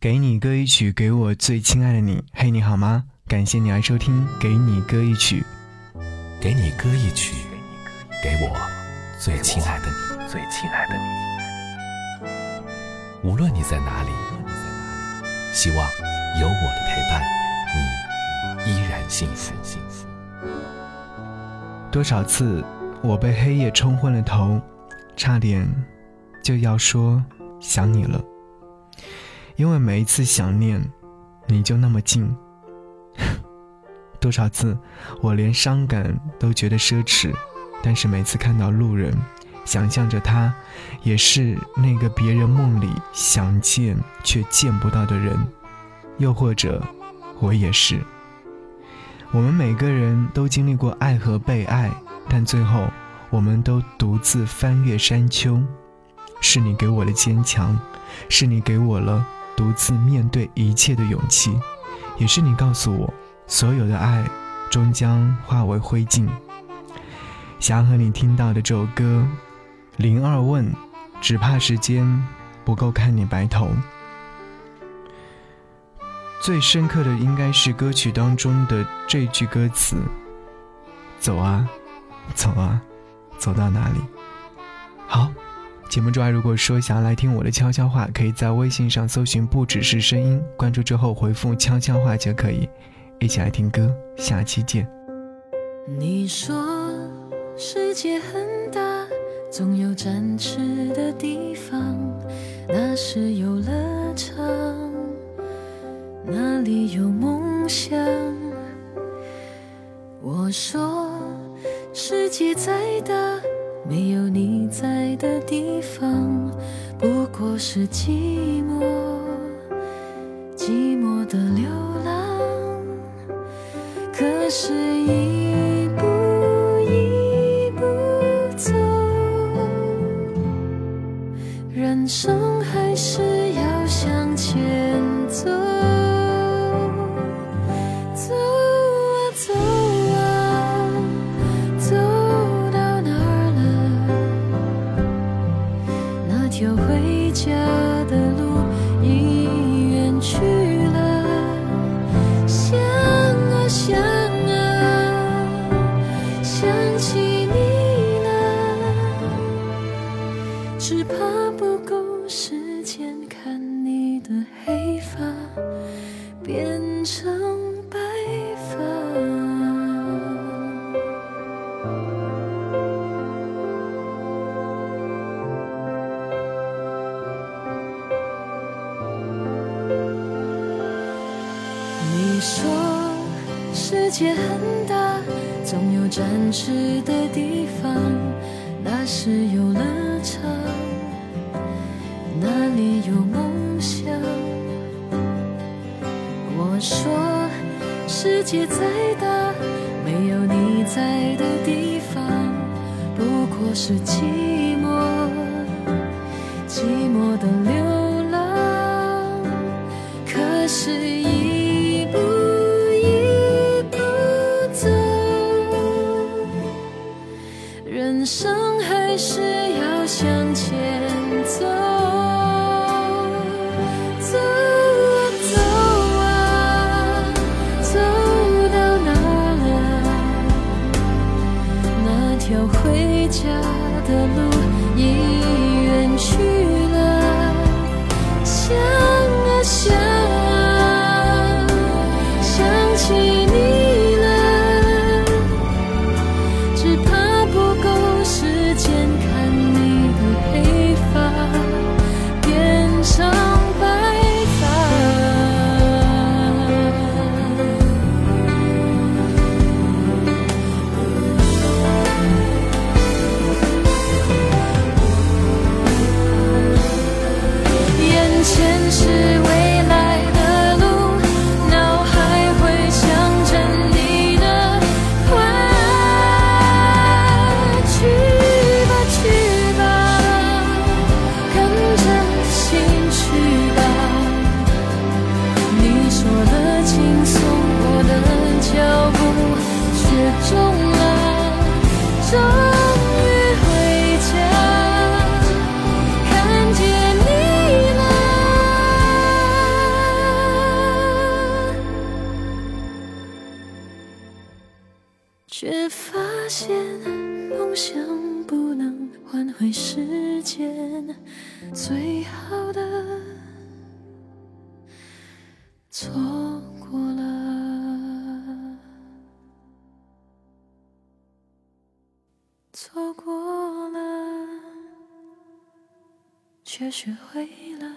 [0.00, 2.22] 给你歌一曲，给我最亲爱的你。
[2.32, 3.02] 嘿，你好吗？
[3.26, 5.44] 感谢你来收听《给你歌一曲》，
[6.40, 7.34] 给你歌一曲，
[8.22, 8.56] 给我
[9.18, 9.92] 最亲爱的你，
[10.28, 11.00] 最亲爱的你。
[13.28, 14.10] 无论你在哪里，
[15.52, 15.78] 希望
[16.40, 17.20] 有我的陪伴，
[18.64, 19.52] 你依然幸福。
[19.64, 20.06] 幸福。
[21.90, 22.64] 多少次
[23.02, 24.60] 我被黑夜冲昏了头，
[25.16, 25.68] 差点
[26.40, 27.20] 就要说
[27.58, 28.22] 想你了。
[29.58, 30.80] 因为每一次想念，
[31.48, 32.32] 你就那么近。
[34.20, 34.78] 多少次
[35.20, 37.34] 我连伤感都觉得奢侈，
[37.82, 39.12] 但是每次看到路人，
[39.64, 40.54] 想象着他
[41.02, 45.36] 也是那个别人梦里想见却见不到的人，
[46.18, 46.80] 又或者
[47.40, 48.00] 我也是。
[49.32, 51.90] 我们每个人都经历过爱和被爱，
[52.28, 52.86] 但最后
[53.28, 55.60] 我们都独自翻越山丘。
[56.40, 57.76] 是你给我的坚强，
[58.28, 59.26] 是你给我了
[59.58, 61.58] 独自面对一切的勇气，
[62.16, 63.12] 也是你告诉我，
[63.48, 64.24] 所有的爱
[64.70, 66.28] 终将化为灰烬。
[67.58, 69.26] 想和你听到的这首歌，
[69.96, 70.72] 零二问，
[71.20, 72.24] 只怕时间
[72.64, 73.68] 不够看你白头。
[76.40, 79.96] 最深刻的应该是歌曲当中的这句歌词
[81.18, 81.68] ：“走啊，
[82.32, 82.80] 走啊，
[83.38, 83.98] 走到哪里？”
[85.88, 92.68] 节目之外，如果说想要来听我的悄悄话，可以在微信上搜寻“不只是声音”，关注之后回复“悄悄话”就可以。
[93.18, 94.86] 一起来听歌，下期见。
[95.98, 96.54] 你说
[97.56, 98.80] 世界很大，
[99.50, 101.96] 总有展翅的地方，
[102.68, 104.36] 那是游乐场。
[106.26, 107.98] 哪里有梦想？
[110.20, 111.10] 我说，
[111.94, 113.14] 世界再大，
[113.88, 116.52] 没有你在的地方，
[116.98, 118.84] 不过是寂寞，
[120.54, 121.64] 寂寞的流
[122.04, 122.38] 浪。
[124.12, 124.74] 可是，
[146.58, 147.54] 条回家
[148.06, 148.58] 的路
[149.00, 150.36] 已远去
[150.88, 151.24] 了
[152.48, 154.50] 想啊想啊
[156.42, 158.28] 想起你了
[160.80, 161.14] 只怕
[161.56, 161.94] 不够
[162.26, 164.30] 时间看你的
[164.64, 165.20] 黑发
[166.42, 167.47] 变成
[182.38, 182.70] 你说
[183.74, 185.18] 世界很大，
[185.64, 187.92] 总有展翅的地方，
[188.80, 189.80] 那是游乐
[190.22, 190.40] 场，
[192.40, 194.04] 那里有梦想。
[196.56, 197.10] 我说
[198.06, 198.86] 世界再
[199.20, 199.52] 大，
[200.04, 202.22] 没有你在的地方，
[203.16, 204.67] 不过是寂寞，
[219.08, 220.68] 还是要向前
[221.42, 221.64] 走
[224.20, 225.56] 走啊走
[226.20, 226.22] 啊
[227.80, 227.94] 走
[228.68, 228.76] 到
[232.04, 233.40] 哪条回家
[234.06, 234.40] 的路
[305.60, 306.16] 却发
[306.48, 306.70] 现
[307.50, 307.98] 梦想
[308.44, 311.04] 不能换回时间，
[311.74, 313.20] 最好的
[315.90, 316.12] 错
[316.78, 318.78] 过了，
[322.72, 323.98] 错过了，
[326.62, 327.87] 却学会了。